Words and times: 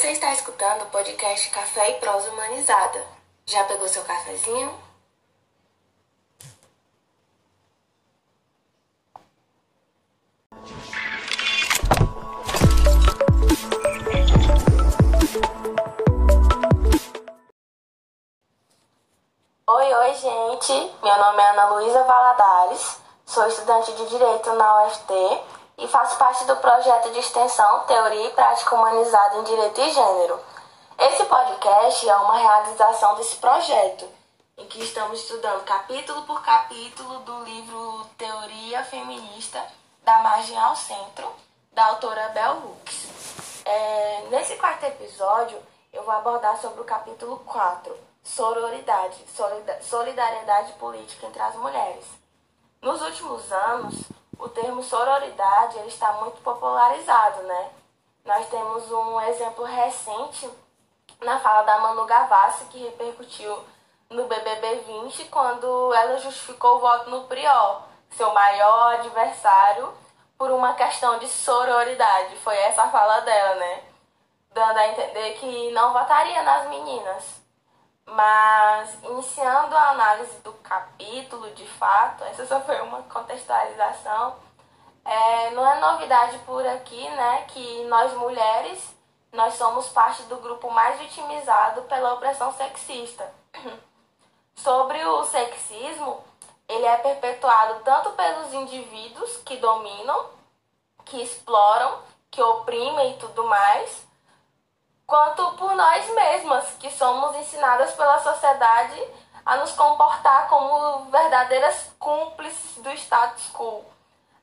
Você 0.00 0.12
está 0.12 0.32
escutando 0.32 0.84
o 0.84 0.86
podcast 0.86 1.50
Café 1.50 1.90
e 1.90 1.94
Prosa 2.00 2.30
Humanizada. 2.30 3.04
Já 3.44 3.62
pegou 3.64 3.86
seu 3.86 4.02
cafezinho? 4.02 4.74
Oi, 19.66 19.94
oi, 19.94 20.14
gente. 20.14 20.72
Meu 21.02 21.18
nome 21.18 21.42
é 21.42 21.50
Ana 21.50 21.74
Luísa 21.74 22.02
Valadares. 22.04 22.96
Sou 23.26 23.46
estudante 23.46 23.92
de 23.92 24.08
Direito 24.08 24.50
na 24.54 24.86
UFT 24.86 25.59
e 25.80 25.88
faço 25.88 26.18
parte 26.18 26.44
do 26.44 26.56
projeto 26.56 27.10
de 27.10 27.18
extensão 27.18 27.80
Teoria 27.86 28.26
e 28.26 28.32
Prática 28.32 28.74
Humanizada 28.74 29.38
em 29.38 29.44
Direito 29.44 29.80
e 29.80 29.90
Gênero. 29.90 30.38
Esse 30.98 31.24
podcast 31.24 32.06
é 32.06 32.16
uma 32.16 32.36
realização 32.36 33.14
desse 33.14 33.36
projeto, 33.36 34.06
em 34.58 34.66
que 34.66 34.82
estamos 34.82 35.20
estudando 35.20 35.64
capítulo 35.64 36.22
por 36.22 36.42
capítulo 36.42 37.20
do 37.20 37.44
livro 37.44 38.06
Teoria 38.18 38.84
Feminista 38.84 39.64
da 40.04 40.18
Margem 40.18 40.58
ao 40.58 40.76
Centro, 40.76 41.32
da 41.72 41.86
autora 41.86 42.28
Bell 42.28 42.56
Hooks. 42.56 43.64
É, 43.64 44.26
nesse 44.30 44.56
quarto 44.56 44.84
episódio, 44.84 45.58
eu 45.94 46.02
vou 46.02 46.12
abordar 46.12 46.60
sobre 46.60 46.82
o 46.82 46.84
capítulo 46.84 47.38
4, 47.46 47.96
Sororidade, 48.22 49.24
Solidariedade 49.80 50.74
Política 50.74 51.26
entre 51.26 51.40
as 51.40 51.54
Mulheres. 51.54 52.04
Nos 52.82 53.00
últimos 53.00 53.50
anos, 53.50 53.94
o 54.40 54.48
termo 54.48 54.82
sororidade 54.82 55.78
ele 55.78 55.88
está 55.88 56.12
muito 56.14 56.40
popularizado, 56.42 57.42
né? 57.42 57.70
Nós 58.24 58.48
temos 58.48 58.90
um 58.90 59.20
exemplo 59.22 59.64
recente 59.64 60.50
na 61.20 61.38
fala 61.38 61.62
da 61.62 61.78
Manu 61.78 62.04
Gavassi, 62.06 62.64
que 62.66 62.78
repercutiu 62.78 63.58
no 64.08 64.26
BBB 64.26 64.76
20, 64.86 65.24
quando 65.26 65.94
ela 65.94 66.18
justificou 66.18 66.76
o 66.76 66.80
voto 66.80 67.10
no 67.10 67.24
Priol, 67.24 67.82
seu 68.10 68.32
maior 68.32 68.94
adversário, 68.94 69.92
por 70.36 70.50
uma 70.50 70.74
questão 70.74 71.18
de 71.18 71.28
sororidade. 71.28 72.36
Foi 72.36 72.56
essa 72.56 72.82
a 72.82 72.90
fala 72.90 73.20
dela, 73.20 73.54
né? 73.56 73.82
Dando 74.52 74.78
a 74.78 74.88
entender 74.88 75.34
que 75.34 75.70
não 75.70 75.92
votaria 75.92 76.42
nas 76.42 76.68
meninas. 76.68 77.39
Mas, 78.06 78.94
iniciando 79.04 79.76
a 79.76 79.90
análise 79.90 80.38
do 80.40 80.52
capítulo, 80.54 81.50
de 81.52 81.66
fato, 81.66 82.24
essa 82.24 82.46
só 82.46 82.60
foi 82.60 82.80
uma 82.80 83.02
contextualização. 83.04 84.36
É, 85.04 85.50
não 85.50 85.66
é 85.66 85.80
novidade 85.80 86.38
por 86.40 86.66
aqui, 86.66 87.08
né, 87.10 87.44
que 87.48 87.84
nós 87.84 88.12
mulheres, 88.14 88.94
nós 89.32 89.54
somos 89.54 89.88
parte 89.88 90.22
do 90.24 90.36
grupo 90.36 90.70
mais 90.70 90.98
vitimizado 90.98 91.82
pela 91.82 92.14
opressão 92.14 92.52
sexista. 92.52 93.32
Sobre 94.54 95.02
o 95.04 95.24
sexismo, 95.24 96.22
ele 96.68 96.84
é 96.84 96.96
perpetuado 96.98 97.82
tanto 97.82 98.10
pelos 98.10 98.52
indivíduos 98.52 99.38
que 99.38 99.56
dominam, 99.56 100.26
que 101.04 101.22
exploram, 101.22 101.98
que 102.30 102.42
oprimem 102.42 103.12
e 103.12 103.18
tudo 103.18 103.44
mais, 103.44 104.06
quanto 105.10 105.44
por 105.56 105.74
nós 105.74 106.08
mesmas, 106.14 106.76
que 106.78 106.88
somos 106.88 107.34
ensinadas 107.34 107.92
pela 107.94 108.22
sociedade 108.22 109.04
a 109.44 109.56
nos 109.56 109.72
comportar 109.72 110.48
como 110.48 111.10
verdadeiras 111.10 111.92
cúmplices 111.98 112.80
do 112.80 112.90
status 112.92 113.50
quo. 113.52 113.84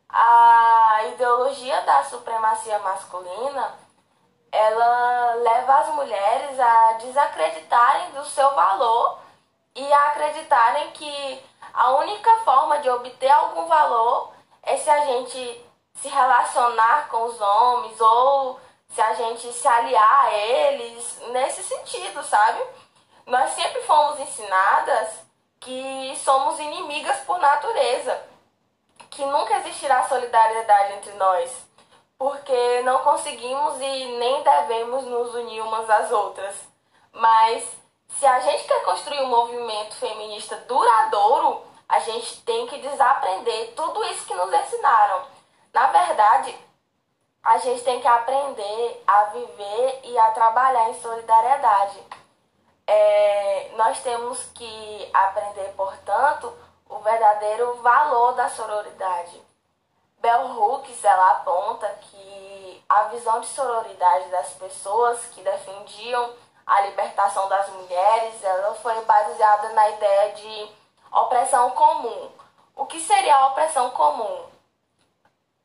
A 0.10 1.06
ideologia 1.14 1.82
da 1.82 2.04
supremacia 2.04 2.78
masculina, 2.80 3.76
ela 4.52 5.36
leva 5.36 5.74
as 5.76 5.88
mulheres 5.96 6.60
a 6.60 6.94
desacreditarem 6.94 8.12
do 8.12 8.26
seu 8.26 8.54
valor 8.54 9.20
e 9.74 9.94
a 9.94 10.08
acreditarem 10.08 10.92
que 10.92 11.46
a 11.74 11.92
única 11.92 12.40
forma 12.40 12.80
de 12.80 12.90
obter 12.90 13.32
algum 13.32 13.68
valor 13.68 14.34
é 14.64 14.76
se 14.76 14.90
a 14.90 15.06
gente 15.06 15.66
se 15.96 16.10
relacionar 16.10 17.08
com 17.08 17.24
os 17.24 17.40
homens 17.40 18.02
ou 18.02 18.67
se 18.90 19.02
a 19.02 19.14
gente 19.14 19.52
se 19.52 19.68
aliar 19.68 20.26
a 20.26 20.34
eles 20.34 21.22
nesse 21.32 21.64
sentido, 21.64 22.24
sabe? 22.24 22.64
Nós 23.26 23.52
sempre 23.52 23.82
fomos 23.84 24.20
ensinadas 24.20 25.28
que 25.60 26.18
somos 26.24 26.60
inimigas 26.60 27.20
por 27.22 27.40
natureza, 27.40 28.22
que 29.10 29.24
nunca 29.26 29.58
existirá 29.58 30.08
solidariedade 30.08 30.94
entre 30.94 31.12
nós, 31.14 31.68
porque 32.18 32.82
não 32.84 33.00
conseguimos 33.00 33.80
e 33.80 34.06
nem 34.18 34.44
devemos 34.44 35.04
nos 35.06 35.36
unir 35.36 35.62
umas 35.62 35.90
às 35.90 36.12
outras. 36.12 36.56
Mas 37.12 37.70
se 38.08 38.26
a 38.26 38.40
gente 38.40 38.64
quer 38.64 38.84
construir 38.84 39.22
um 39.22 39.28
movimento 39.28 39.96
feminista 39.96 40.56
duradouro, 40.68 41.64
a 41.88 42.00
gente 42.00 42.42
tem 42.42 42.66
que 42.68 42.80
desaprender 42.80 43.74
tudo 43.76 44.04
isso 44.06 44.26
que 44.26 44.34
nos 44.34 44.52
ensinaram. 44.52 45.26
Na 45.74 45.88
verdade, 45.88 46.58
a 47.48 47.58
gente 47.60 47.82
tem 47.82 48.02
que 48.02 48.08
aprender 48.08 49.04
a 49.08 49.24
viver 49.26 50.02
e 50.04 50.18
a 50.18 50.32
trabalhar 50.32 50.90
em 50.90 51.00
solidariedade. 51.00 51.98
É, 52.86 53.72
nós 53.78 54.02
temos 54.02 54.44
que 54.54 55.10
aprender, 55.14 55.74
portanto, 55.78 56.54
o 56.90 57.00
verdadeiro 57.00 57.76
valor 57.76 58.34
da 58.34 58.50
sororidade. 58.50 59.42
Bell 60.18 60.60
Hooks 60.60 61.02
ela 61.06 61.32
aponta 61.32 61.88
que 62.02 62.84
a 62.90 63.04
visão 63.04 63.40
de 63.40 63.48
sororidade 63.48 64.28
das 64.28 64.50
pessoas 64.50 65.26
que 65.28 65.42
defendiam 65.42 66.34
a 66.66 66.82
libertação 66.82 67.48
das 67.48 67.70
mulheres 67.70 68.44
ela 68.44 68.76
foi 68.76 69.06
baseada 69.06 69.70
na 69.70 69.90
ideia 69.92 70.34
de 70.34 70.72
opressão 71.14 71.70
comum. 71.70 72.30
O 72.76 72.86
que 72.88 73.00
seria 73.00 73.38
a 73.38 73.48
opressão 73.48 73.90
comum? 73.92 74.57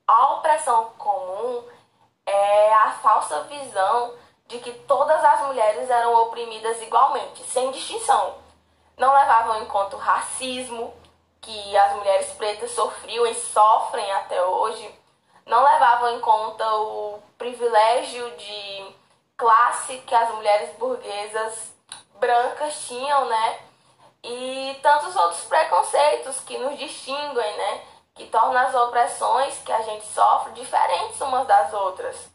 A 0.06 0.34
opressão 0.34 0.90
comum 0.98 1.64
é 2.26 2.74
a 2.74 2.92
falsa 3.02 3.42
visão 3.44 4.14
de 4.46 4.58
que 4.58 4.72
todas 4.72 5.24
as 5.24 5.46
mulheres 5.46 5.88
eram 5.88 6.14
oprimidas 6.22 6.80
igualmente, 6.82 7.42
sem 7.44 7.70
distinção. 7.70 8.34
Não 8.96 9.12
levavam 9.12 9.62
em 9.62 9.66
conta 9.66 9.96
o 9.96 9.98
racismo 9.98 10.92
que 11.40 11.76
as 11.76 11.96
mulheres 11.96 12.32
pretas 12.32 12.70
sofriam 12.72 13.26
e 13.26 13.34
sofrem 13.34 14.10
até 14.12 14.44
hoje. 14.44 14.94
Não 15.46 15.64
levavam 15.64 16.16
em 16.16 16.20
conta 16.20 16.64
o 16.76 17.20
privilégio 17.38 18.30
de 18.36 18.94
classe 19.36 19.98
que 19.98 20.14
as 20.14 20.30
mulheres 20.34 20.76
burguesas 20.76 21.72
brancas 22.20 22.86
tinham, 22.86 23.24
né? 23.24 23.60
E 24.22 24.78
tantos 24.82 25.16
outros 25.16 25.42
preconceitos 25.44 26.40
que 26.40 26.58
nos 26.58 26.78
distinguem, 26.78 27.56
né? 27.56 27.80
Que 28.14 28.26
torna 28.26 28.62
as 28.62 28.74
opressões 28.74 29.58
que 29.58 29.72
a 29.72 29.82
gente 29.82 30.04
sofre 30.06 30.52
diferentes 30.52 31.20
umas 31.20 31.46
das 31.46 31.72
outras. 31.72 32.30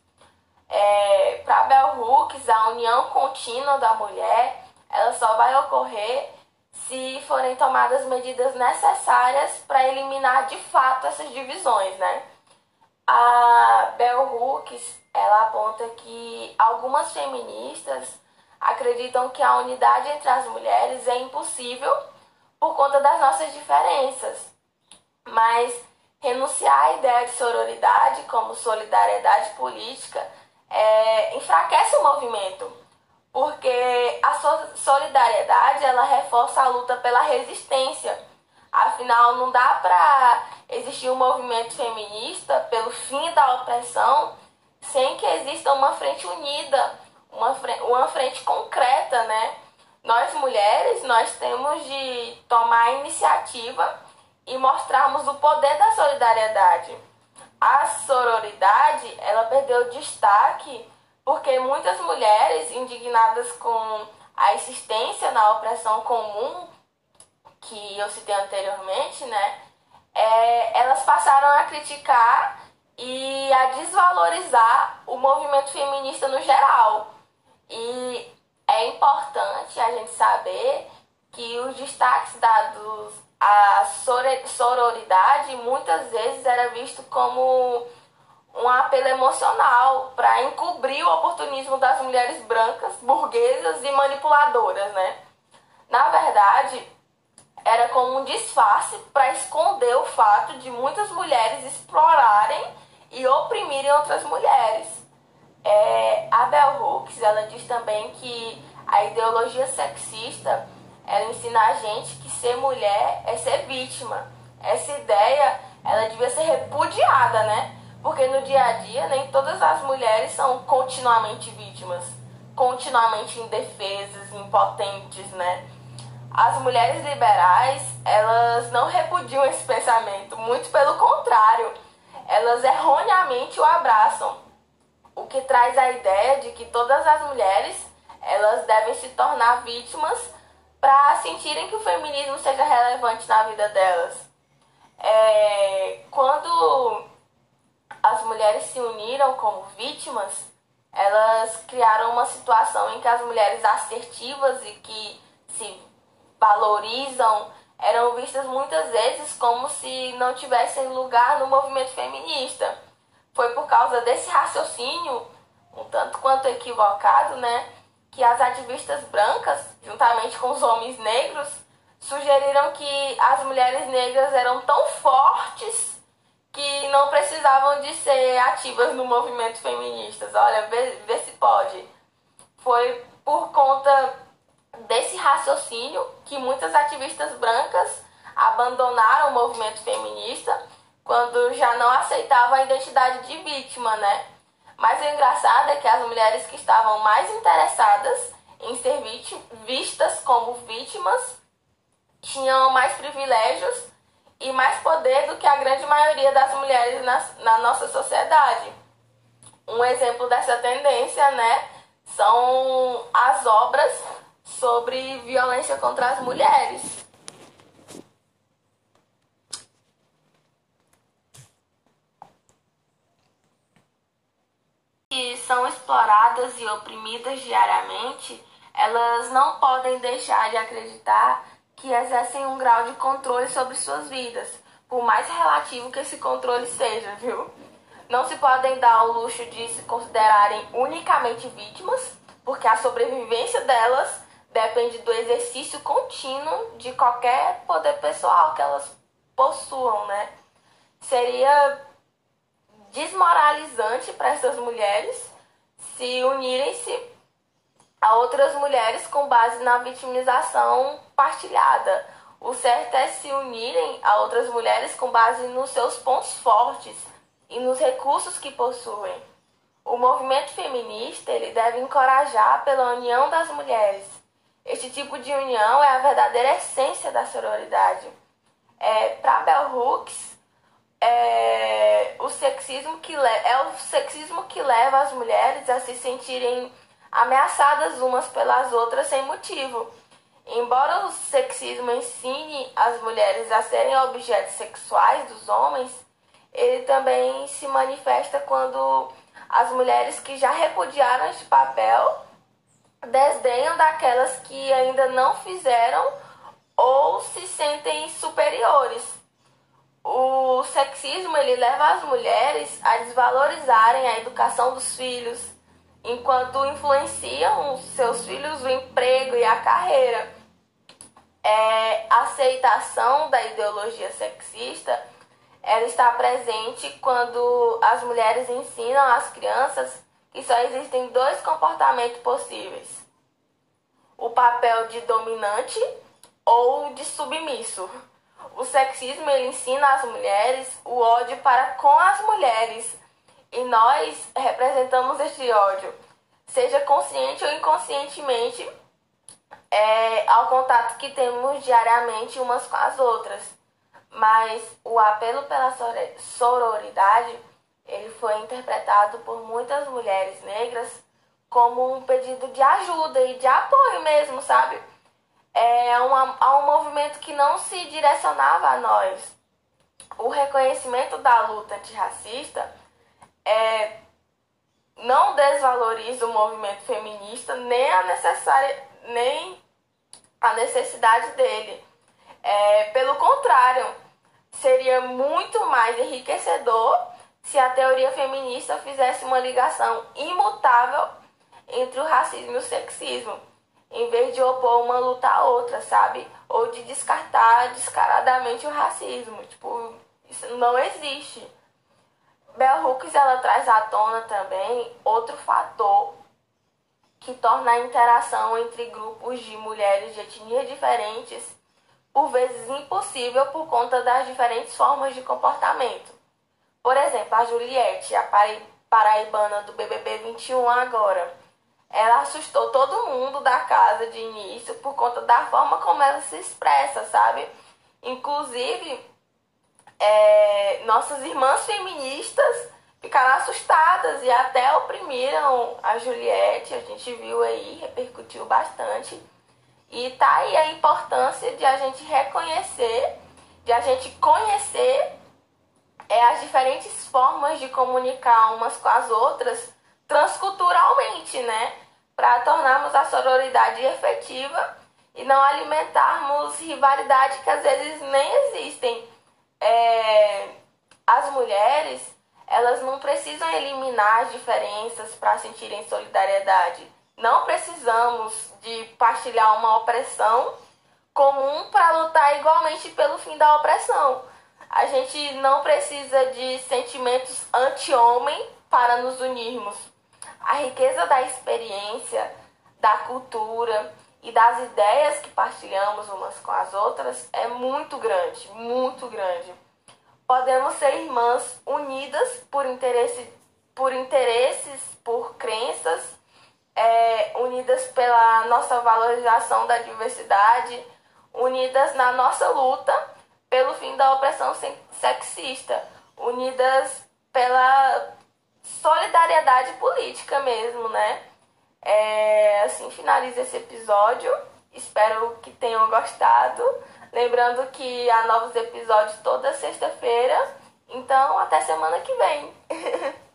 É, 0.69 1.41
Para 1.45 1.63
Bell 1.63 2.01
Hooks, 2.01 2.49
a 2.49 2.69
união 2.69 3.09
contínua 3.09 3.77
da 3.77 3.93
mulher 3.93 4.65
ela 4.89 5.13
só 5.13 5.35
vai 5.35 5.55
ocorrer 5.59 6.33
se 6.71 7.21
forem 7.27 7.55
tomadas 7.55 8.05
medidas 8.05 8.55
necessárias 8.55 9.63
para 9.67 9.87
eliminar 9.87 10.47
de 10.47 10.57
fato 10.57 11.07
essas 11.07 11.29
divisões, 11.31 11.97
né? 11.97 12.23
A 13.05 13.93
Bell 13.97 14.35
Hooks 14.35 14.99
ela 15.13 15.43
aponta 15.43 15.87
que 15.89 16.55
algumas 16.57 17.11
feministas 17.11 18.19
acreditam 18.59 19.29
que 19.29 19.41
a 19.41 19.57
unidade 19.57 20.09
entre 20.09 20.29
as 20.29 20.45
mulheres 20.47 21.07
é 21.07 21.17
impossível 21.19 21.95
por 22.59 22.75
conta 22.75 22.99
das 22.99 23.19
nossas 23.19 23.53
diferenças 23.53 24.56
mas 25.27 25.73
renunciar 26.19 26.85
à 26.85 26.93
ideia 26.93 27.25
de 27.25 27.33
sororidade 27.33 28.23
como 28.23 28.55
solidariedade 28.55 29.51
política 29.51 30.25
é, 30.69 31.37
enfraquece 31.37 31.95
o 31.95 32.03
movimento, 32.03 32.71
porque 33.31 34.19
a 34.23 34.33
solidariedade 34.75 35.85
ela 35.85 36.03
reforça 36.03 36.61
a 36.61 36.67
luta 36.69 36.95
pela 36.97 37.21
resistência. 37.21 38.25
Afinal, 38.71 39.35
não 39.37 39.51
dá 39.51 39.79
para 39.81 40.43
existir 40.69 41.09
um 41.09 41.15
movimento 41.15 41.75
feminista 41.75 42.59
pelo 42.69 42.91
fim 42.91 43.31
da 43.33 43.55
opressão 43.55 44.35
sem 44.81 45.17
que 45.17 45.25
exista 45.25 45.73
uma 45.73 45.93
frente 45.93 46.25
unida, 46.25 46.99
uma 47.31 47.53
frente, 47.55 47.81
uma 47.81 48.07
frente 48.07 48.43
concreta, 48.43 49.23
né? 49.23 49.55
Nós 50.03 50.33
mulheres, 50.35 51.03
nós 51.03 51.31
temos 51.33 51.83
de 51.83 52.37
tomar 52.47 52.91
iniciativa 52.93 54.06
e 54.47 54.57
mostrarmos 54.57 55.27
o 55.27 55.35
poder 55.35 55.77
da 55.77 55.91
solidariedade. 55.91 56.97
A 57.59 57.85
sororidade, 57.85 59.13
ela 59.19 59.43
perdeu 59.43 59.89
destaque 59.89 60.89
porque 61.25 61.59
muitas 61.59 61.99
mulheres 61.99 62.71
indignadas 62.71 63.51
com 63.53 64.07
a 64.35 64.53
existência 64.53 65.29
na 65.31 65.51
opressão 65.51 66.01
comum 66.01 66.67
que 67.59 67.97
eu 67.97 68.09
citei 68.09 68.33
anteriormente, 68.35 69.25
né? 69.25 69.61
É, 70.13 70.79
elas 70.79 71.03
passaram 71.03 71.49
a 71.59 71.63
criticar 71.65 72.59
e 72.97 73.51
a 73.51 73.65
desvalorizar 73.71 75.03
o 75.05 75.17
movimento 75.17 75.71
feminista 75.71 76.27
no 76.27 76.41
geral. 76.41 77.13
E 77.69 78.33
é 78.67 78.87
importante 78.87 79.79
a 79.79 79.91
gente 79.91 80.11
saber 80.11 80.89
que 81.31 81.59
os 81.59 81.75
destaques 81.75 82.39
dados 82.39 83.13
à 83.39 83.85
sororidade 84.45 85.55
muitas 85.57 86.09
vezes 86.09 86.45
era 86.45 86.69
visto 86.69 87.03
como 87.03 87.85
um 88.55 88.67
apelo 88.67 89.07
emocional 89.07 90.13
para 90.15 90.43
encobrir 90.43 91.03
o 91.03 91.13
oportunismo 91.13 91.77
das 91.77 92.01
mulheres 92.01 92.43
brancas, 92.45 92.95
burguesas 93.01 93.83
e 93.83 93.91
manipuladoras, 93.91 94.91
né? 94.93 95.17
Na 95.89 96.09
verdade, 96.09 96.87
era 97.63 97.89
como 97.89 98.19
um 98.19 98.25
disfarce 98.25 98.97
para 99.13 99.33
esconder 99.33 99.95
o 99.97 100.05
fato 100.05 100.57
de 100.57 100.71
muitas 100.71 101.09
mulheres 101.11 101.65
explorarem 101.65 102.73
e 103.11 103.27
oprimirem 103.27 103.91
outras 103.91 104.23
mulheres. 104.23 104.87
É, 105.63 106.27
a 106.31 106.45
Bell 106.45 106.81
Hooks 106.81 107.21
ela 107.21 107.43
diz 107.47 107.67
também 107.67 108.11
que 108.13 108.63
a 108.87 109.03
ideologia 109.03 109.67
sexista 109.67 110.67
ela 111.07 111.29
ensina 111.29 111.59
a 111.67 111.73
gente 111.75 112.17
que 112.17 112.29
ser 112.29 112.57
mulher 112.57 113.23
é 113.25 113.37
ser 113.37 113.59
vítima. 113.59 114.27
Essa 114.61 114.91
ideia 114.97 115.61
ela 115.83 116.09
devia 116.09 116.29
ser 116.29 116.41
repudiada, 116.41 117.43
né? 117.43 117.75
Porque 118.03 118.27
no 118.27 118.41
dia 118.41 118.61
a 118.61 118.73
dia 118.73 119.07
nem 119.07 119.27
todas 119.27 119.61
as 119.61 119.81
mulheres 119.83 120.33
são 120.33 120.59
continuamente 120.59 121.49
vítimas, 121.51 122.03
continuamente 122.53 123.39
indefesas, 123.39 124.33
impotentes, 124.33 125.31
né? 125.31 125.65
As 126.29 126.61
mulheres 126.61 127.03
liberais, 127.05 127.83
elas 128.03 128.69
não 128.71 128.87
repudiam 128.87 129.45
esse 129.45 129.63
pensamento, 129.63 130.37
muito 130.37 130.69
pelo 130.69 130.95
contrário, 130.95 131.73
elas 132.27 132.63
erroneamente 132.63 133.59
o 133.59 133.63
abraçam, 133.63 134.37
o 135.15 135.25
que 135.25 135.39
traz 135.41 135.75
a 135.77 135.89
ideia 135.89 136.41
de 136.41 136.51
que 136.51 136.65
todas 136.65 137.07
as 137.07 137.21
mulheres, 137.29 137.87
elas 138.21 138.67
devem 138.67 138.93
se 138.93 139.07
tornar 139.09 139.63
vítimas 139.63 140.36
para 140.79 141.17
sentirem 141.17 141.67
que 141.67 141.75
o 141.75 141.83
feminismo 141.83 142.37
seja 142.39 142.63
relevante 142.63 143.27
na 143.27 143.43
vida 143.43 143.69
delas. 143.69 144.27
É, 144.99 146.01
quando 146.09 147.05
as 148.01 148.23
mulheres 148.23 148.63
se 148.65 148.79
uniram 148.79 149.33
como 149.33 149.63
vítimas, 149.77 150.45
elas 150.93 151.63
criaram 151.67 152.11
uma 152.11 152.25
situação 152.25 152.95
em 152.95 153.01
que 153.01 153.07
as 153.07 153.21
mulheres 153.21 153.63
assertivas 153.63 154.65
e 154.65 154.71
que 154.73 155.21
se 155.49 155.87
valorizam 156.39 157.51
eram 157.79 158.15
vistas 158.15 158.45
muitas 158.45 158.89
vezes 158.89 159.33
como 159.37 159.69
se 159.69 160.13
não 160.13 160.33
tivessem 160.33 160.87
lugar 160.87 161.39
no 161.39 161.47
movimento 161.47 161.91
feminista. 161.91 162.77
Foi 163.33 163.53
por 163.53 163.67
causa 163.67 164.01
desse 164.01 164.29
raciocínio, 164.29 165.27
um 165.75 165.83
tanto 165.85 166.17
quanto 166.17 166.47
equivocado, 166.47 167.35
né, 167.35 167.69
que 168.17 168.23
as 168.23 168.41
ativistas 168.41 169.03
brancas, 169.11 169.63
juntamente 169.83 170.39
com 170.39 170.49
os 170.49 170.63
homens 170.63 170.97
negros, 170.97 171.49
sugeriram 171.99 172.71
que 172.71 173.19
as 173.19 173.43
mulheres 173.43 173.87
negras 173.89 174.33
eram 174.33 174.59
tão 174.61 174.87
fortes 174.87 176.01
que 176.51 176.87
não 176.87 177.09
precisavam 177.09 177.81
de 177.81 177.93
ser 177.93 178.39
ativas 178.39 178.95
no 178.95 179.05
movimento 179.05 179.59
feminista. 179.59 180.27
Olha, 180.33 180.65
vê, 180.65 180.99
vê 181.05 181.19
se 181.19 181.31
pode. 181.33 181.87
Foi 182.57 183.05
por 183.23 183.51
conta 183.51 184.15
desse 184.87 185.15
raciocínio 185.15 186.03
que 186.25 186.39
muitas 186.39 186.73
ativistas 186.73 187.37
brancas 187.37 188.01
abandonaram 188.35 189.29
o 189.29 189.33
movimento 189.33 189.79
feminista 189.83 190.59
quando 191.03 191.53
já 191.53 191.77
não 191.77 191.89
aceitavam 191.91 192.55
a 192.55 192.63
identidade 192.63 193.27
de 193.27 193.37
vítima, 193.43 193.95
né? 193.97 194.25
Mas 194.77 195.01
o 195.01 195.05
engraçado 195.05 195.71
é 195.71 195.75
que 195.77 195.87
as 195.87 196.07
mulheres 196.07 196.45
que 196.47 196.55
estavam 196.55 196.99
mais 196.99 197.29
interessadas 197.31 198.33
em 198.61 198.75
ser 198.81 199.01
vistas 199.65 200.19
como 200.21 200.53
vítimas 200.65 201.37
tinham 202.21 202.69
mais 202.71 202.93
privilégios 202.93 203.85
e 204.39 204.51
mais 204.51 204.79
poder 204.81 205.27
do 205.27 205.37
que 205.37 205.47
a 205.47 205.55
grande 205.57 205.85
maioria 205.85 206.31
das 206.31 206.53
mulheres 206.53 207.03
na, 207.03 207.19
na 207.39 207.57
nossa 207.59 207.87
sociedade. 207.87 208.71
Um 209.67 209.83
exemplo 209.83 210.29
dessa 210.29 210.57
tendência, 210.57 211.31
né, 211.31 211.69
são 212.05 213.05
as 213.13 213.45
obras 213.45 214.03
sobre 214.43 215.19
violência 215.19 215.77
contra 215.77 216.09
as 216.11 216.19
mulheres. 216.21 217.05
Que 225.09 225.36
são 225.47 225.65
exploradas 225.65 226.59
e 226.59 226.65
oprimidas 226.67 227.39
diariamente, 227.39 228.43
elas 228.73 229.31
não 229.31 229.59
podem 229.59 229.97
deixar 229.99 230.49
de 230.49 230.57
acreditar 230.57 231.47
que 231.73 231.91
exercem 231.91 232.45
um 232.45 232.57
grau 232.57 232.83
de 232.83 232.93
controle 232.95 233.47
sobre 233.47 233.75
suas 233.75 234.09
vidas, 234.09 234.59
por 234.89 235.01
mais 235.03 235.27
relativo 235.29 235.89
que 235.89 235.99
esse 235.99 236.17
controle 236.17 236.67
seja, 236.67 237.15
viu? 237.15 237.49
Não 238.09 238.27
se 238.27 238.35
podem 238.37 238.77
dar 238.79 239.05
o 239.05 239.13
luxo 239.13 239.45
de 239.45 239.69
se 239.69 239.83
considerarem 239.83 240.67
unicamente 240.73 241.47
vítimas, 241.49 242.13
porque 242.43 242.67
a 242.67 242.77
sobrevivência 242.77 243.61
delas 243.61 244.21
depende 244.51 244.97
do 244.99 245.13
exercício 245.13 245.79
contínuo 245.79 246.77
de 246.77 246.91
qualquer 246.93 247.63
poder 247.65 247.93
pessoal 247.99 248.53
que 248.53 248.61
elas 248.61 248.91
possuam, 249.35 250.07
né? 250.07 250.29
Seria 251.01 251.85
desmoralizante 252.91 254.11
para 254.13 254.29
essas 254.29 254.57
mulheres 254.57 255.36
se 255.77 256.23
unirem-se 256.23 257.11
a 258.01 258.15
outras 258.15 258.55
mulheres 258.55 259.07
com 259.07 259.27
base 259.27 259.63
na 259.63 259.79
vitimização 259.79 260.99
partilhada. 261.15 262.05
O 262.39 262.53
certo 262.53 262.95
é 262.95 263.07
se 263.07 263.31
unirem 263.31 263.99
a 264.03 264.21
outras 264.21 264.49
mulheres 264.49 264.93
com 264.95 265.09
base 265.09 265.47
nos 265.47 265.69
seus 265.71 265.97
pontos 265.97 266.33
fortes 266.39 266.95
e 267.49 267.59
nos 267.59 267.79
recursos 267.79 268.37
que 268.37 268.51
possuem. 268.51 269.23
O 269.83 269.97
movimento 269.97 270.51
feminista 270.51 271.31
ele 271.31 271.51
deve 271.53 271.79
encorajar 271.79 272.63
pela 272.63 272.93
união 272.93 273.29
das 273.29 273.49
mulheres 273.49 274.17
este 274.67 274.89
tipo 274.89 275.17
de 275.17 275.31
união 275.31 275.81
é 275.81 275.87
a 275.87 275.99
verdadeira 275.99 276.55
essência 276.55 277.09
da 277.09 277.25
sororidade. 277.25 278.05
É, 278.77 279.09
Para 279.15 279.43
Bell 279.43 279.77
Hooks, 279.77 280.36
é, 281.01 282.15
o 282.19 282.29
sexismo 282.29 282.97
que 282.99 283.15
é 283.15 283.61
o 283.63 283.77
sexismo 283.77 284.43
que 284.43 284.61
leva 284.61 284.99
as 284.99 285.13
mulheres 285.13 285.69
a 285.69 285.79
se 285.79 285.95
sentirem 285.95 286.71
ameaçadas 287.11 287.99
umas 288.01 288.27
pelas 288.27 288.71
outras 288.71 289.07
sem 289.07 289.23
motivo. 289.23 289.89
Embora 290.45 291.05
o 291.05 291.11
sexismo 291.11 291.91
ensine 291.91 292.71
as 292.75 293.01
mulheres 293.01 293.51
a 293.51 293.61
serem 293.63 293.97
objetos 293.97 294.53
sexuais 294.53 295.27
dos 295.27 295.49
homens, 295.49 295.91
ele 296.53 296.83
também 296.83 297.47
se 297.47 297.67
manifesta 297.67 298.39
quando 298.39 299.11
as 299.49 299.71
mulheres 299.71 300.19
que 300.19 300.37
já 300.37 300.51
repudiaram 300.51 301.29
este 301.29 301.45
papel 301.45 302.25
desdenham 303.07 303.77
daquelas 303.77 304.39
que 304.39 304.73
ainda 304.73 305.07
não 305.09 305.35
fizeram 305.35 306.11
ou 306.75 307.21
se 307.21 307.47
sentem 307.47 308.09
superiores. 308.09 309.16
O 310.09 310.63
sexismo 310.63 311.35
ele 311.35 311.57
leva 311.57 311.95
as 311.95 312.03
mulheres 312.05 312.79
a 312.81 312.95
desvalorizarem 312.99 314.07
a 314.07 314.19
educação 314.19 314.73
dos 314.73 314.95
filhos, 314.95 315.37
enquanto 316.01 316.65
influenciam 316.67 317.73
os 317.73 317.81
seus 317.81 318.25
filhos 318.25 318.63
o 318.63 318.69
emprego 318.69 319.35
e 319.35 319.43
a 319.43 319.59
carreira. 319.59 320.33
É, 321.43 322.07
a 322.09 322.21
aceitação 322.21 323.29
da 323.29 323.45
ideologia 323.47 324.09
sexista 324.13 324.97
ela 325.61 325.85
está 325.85 326.13
presente 326.13 326.89
quando 327.01 327.77
as 327.83 328.01
mulheres 328.03 328.49
ensinam 328.49 329.03
as 329.11 329.29
crianças 329.31 330.01
que 330.31 330.41
só 330.41 330.57
existem 330.59 331.09
dois 331.09 331.41
comportamentos 331.41 332.19
possíveis: 332.19 333.05
o 334.17 334.29
papel 334.29 334.87
de 334.87 335.01
dominante 335.01 335.85
ou 336.45 336.93
de 336.93 337.03
submisso. 337.03 337.89
O 338.55 338.65
sexismo 338.65 339.29
ele 339.29 339.47
ensina 339.47 339.87
às 339.95 340.03
mulheres 340.03 340.67
o 340.85 340.99
ódio 340.99 341.37
para 341.37 341.73
com 341.75 341.91
as 341.99 342.21
mulheres 342.21 342.97
e 343.51 343.63
nós 343.65 344.29
representamos 344.35 345.19
este 345.19 345.51
ódio, 345.51 345.93
seja 346.47 346.81
consciente 346.81 347.43
ou 347.43 347.51
inconscientemente, 347.53 348.69
é, 349.69 350.29
ao 350.29 350.47
contato 350.47 350.97
que 350.97 351.09
temos 351.11 351.63
diariamente 351.63 352.39
umas 352.39 352.65
com 352.67 352.75
as 352.75 352.99
outras. 352.99 353.41
Mas 354.09 354.63
o 354.83 354.97
apelo 354.99 355.43
pela 355.43 355.75
sororidade 356.17 357.39
ele 357.87 358.09
foi 358.11 358.37
interpretado 358.39 359.19
por 359.19 359.43
muitas 359.43 359.87
mulheres 359.87 360.41
negras 360.43 360.89
como 361.49 361.95
um 361.95 362.01
pedido 362.01 362.47
de 362.49 362.61
ajuda 362.61 363.21
e 363.21 363.37
de 363.37 363.47
apoio 363.47 364.01
mesmo, 364.01 364.41
sabe? 364.41 364.77
É 365.59 365.99
uma, 366.01 366.37
a 366.39 366.59
um 366.59 366.65
movimento 366.65 367.19
que 367.19 367.33
não 367.33 367.57
se 367.57 367.85
direcionava 367.85 368.67
a 368.69 368.77
nós. 368.77 369.35
O 370.17 370.29
reconhecimento 370.29 371.17
da 371.17 371.47
luta 371.47 371.75
antirracista 371.75 372.71
é, 373.43 373.97
não 374.97 375.35
desvaloriza 375.35 376.25
o 376.25 376.33
movimento 376.33 376.81
feminista 376.81 377.55
nem 377.55 377.91
a 377.91 378.03
necessária 378.03 378.87
nem 379.07 379.61
a 380.39 380.53
necessidade 380.53 381.31
dele. 381.31 381.83
É, 382.43 382.83
pelo 382.91 383.15
contrário, 383.15 383.85
seria 384.51 385.01
muito 385.01 385.65
mais 385.67 385.97
enriquecedor 385.99 387.07
se 387.41 387.57
a 387.57 387.69
teoria 387.69 388.11
feminista 388.11 388.77
fizesse 388.77 389.25
uma 389.25 389.39
ligação 389.39 390.05
imutável 390.15 391.07
entre 391.67 391.99
o 391.99 392.05
racismo 392.05 392.51
e 392.51 392.57
o 392.57 392.61
sexismo, 392.61 393.39
em 393.91 394.09
vez 394.09 394.35
de 394.35 394.41
opor 394.41 394.83
uma 394.83 394.99
luta 394.99 395.27
a 395.27 395.45
outra, 395.45 395.81
sabe? 395.81 396.27
Ou 396.49 396.71
de 396.71 396.83
descartar 396.83 397.73
descaradamente 397.73 398.65
o 398.65 398.71
racismo. 398.71 399.43
Tipo, 399.45 399.93
isso 400.29 400.47
não 400.57 400.77
existe. 400.77 401.45
Bell 402.55 402.87
Hooks 402.87 403.13
ela 403.13 403.37
traz 403.37 403.67
à 403.67 403.81
tona 403.81 404.21
também 404.21 404.91
outro 405.03 405.37
fator 405.37 406.15
que 407.19 407.33
torna 407.35 407.71
a 407.71 407.79
interação 407.79 408.57
entre 408.57 408.85
grupos 408.85 409.39
de 409.39 409.55
mulheres 409.57 410.13
de 410.13 410.21
etnias 410.21 410.67
diferentes 410.67 411.55
por 412.13 412.29
vezes 412.29 412.69
impossível 412.69 413.45
por 413.47 413.67
conta 413.67 414.01
das 414.01 414.27
diferentes 414.27 414.75
formas 414.75 415.13
de 415.13 415.21
comportamento. 415.21 416.11
Por 416.81 416.97
exemplo, 416.97 417.35
a 417.35 417.45
Juliette, 417.45 418.15
a 418.15 418.27
paraibana 418.89 419.61
do 419.63 419.73
BBB 419.73 420.17
21 420.19 420.67
agora, 420.67 421.37
ela 421.89 422.21
assustou 422.21 422.69
todo 422.69 423.07
mundo 423.07 423.39
da 423.41 423.59
casa 423.61 424.07
de 424.07 424.19
início 424.19 424.73
por 424.75 424.93
conta 424.93 425.21
da 425.21 425.45
forma 425.45 425.77
como 425.77 426.01
ela 426.03 426.21
se 426.21 426.37
expressa, 426.37 427.05
sabe? 427.05 427.47
Inclusive, 428.03 428.99
é, 429.99 430.83
nossas 430.85 431.23
irmãs 431.23 431.65
feministas 431.65 432.69
ficaram 433.01 433.35
assustadas 433.35 434.23
e 434.23 434.29
até 434.29 434.75
oprimiram 434.77 435.77
a 435.81 435.97
Juliette, 435.97 436.73
a 436.73 436.81
gente 436.81 437.13
viu 437.15 437.41
aí, 437.41 437.77
repercutiu 437.81 438.45
bastante. 438.45 439.19
E 439.89 440.09
tá 440.11 440.35
aí 440.37 440.57
a 440.57 440.71
importância 440.71 441.55
de 441.55 441.65
a 441.65 441.77
gente 441.77 442.03
reconhecer, 442.03 443.15
de 443.63 443.71
a 443.71 443.79
gente 443.79 444.09
conhecer 444.19 445.13
é, 446.09 446.23
as 446.33 446.41
diferentes 446.41 447.07
formas 447.07 447.59
de 447.59 447.69
comunicar 447.69 448.55
umas 448.55 448.75
com 448.77 448.89
as 448.89 449.09
outras 449.09 449.76
transculturalmente, 450.07 451.39
né? 451.41 451.73
Para 452.15 452.41
tornarmos 452.41 452.93
a 452.95 453.05
sororidade 453.05 453.83
efetiva 453.83 454.77
e 455.15 455.23
não 455.23 455.41
alimentarmos 455.41 456.59
rivalidade 456.59 457.39
que 457.39 457.49
às 457.49 457.61
vezes 457.61 458.01
nem 458.01 458.35
existem. 458.45 459.07
É, 459.59 460.49
as 461.05 461.31
mulheres, 461.31 462.01
elas 462.47 462.81
não 462.83 462.99
precisam 462.99 463.49
eliminar 463.51 464.23
as 464.23 464.31
diferenças 464.31 465.15
para 465.15 465.37
sentirem 465.37 465.87
solidariedade 465.87 466.97
não 467.17 467.45
precisamos 467.45 468.53
de 468.61 468.83
partilhar 468.95 469.57
uma 469.57 469.77
opressão 469.77 470.53
comum 471.15 471.63
para 471.71 472.03
lutar 472.03 472.39
igualmente 472.39 472.89
pelo 472.89 473.17
fim 473.17 473.35
da 473.39 473.55
opressão. 473.55 474.23
A 474.69 474.85
gente 474.85 475.33
não 475.35 475.63
precisa 475.63 476.27
de 476.27 476.59
sentimentos 476.59 477.43
anti-homem 477.51 478.49
para 478.69 478.97
nos 478.97 479.19
unirmos. 479.19 479.75
A 480.47 480.59
riqueza 480.59 481.05
da 481.07 481.23
experiência, 481.23 482.33
da 482.79 482.99
cultura 482.99 483.93
e 484.23 484.31
das 484.31 484.63
ideias 484.63 485.19
que 485.19 485.29
partilhamos 485.31 486.07
umas 486.07 486.39
com 486.39 486.51
as 486.51 486.73
outras 486.73 487.27
é 487.33 487.49
muito 487.49 487.97
grande, 487.97 488.47
muito 488.53 489.09
grande. 489.09 489.53
Podemos 490.25 490.73
ser 490.75 491.03
irmãs 491.03 491.59
unidas 491.65 492.45
por, 492.49 492.65
interesse, 492.65 493.29
por 493.75 493.91
interesses, 493.91 494.81
por 495.03 495.35
crenças 495.35 496.15
é, 496.73 497.33
unidas 497.39 497.87
pela 497.87 498.45
nossa 498.45 498.79
valorização 498.79 499.67
da 499.67 499.79
diversidade, 499.79 500.81
unidas 501.33 501.93
na 501.95 502.13
nossa 502.13 502.47
luta 502.51 502.93
pelo 503.49 503.73
fim 503.73 503.97
da 503.97 504.13
opressão 504.13 504.55
sexista, 504.93 505.83
unidas 506.15 507.03
pela 507.33 508.15
solidariedade 508.81 509.73
política 509.73 510.39
mesmo, 510.41 510.89
né? 510.89 511.21
É, 511.81 512.63
assim 512.63 512.89
finaliza 512.91 513.41
esse 513.41 513.57
episódio. 513.57 514.31
Espero 514.73 515.37
que 515.41 515.51
tenham 515.51 515.89
gostado. 515.89 516.63
Lembrando 517.11 517.69
que 517.71 518.09
há 518.09 518.27
novos 518.27 518.55
episódios 518.55 519.17
toda 519.23 519.53
sexta-feira. 519.53 520.55
Então, 520.89 521.39
até 521.39 521.61
semana 521.61 521.99
que 522.01 522.13
vem. 522.13 522.53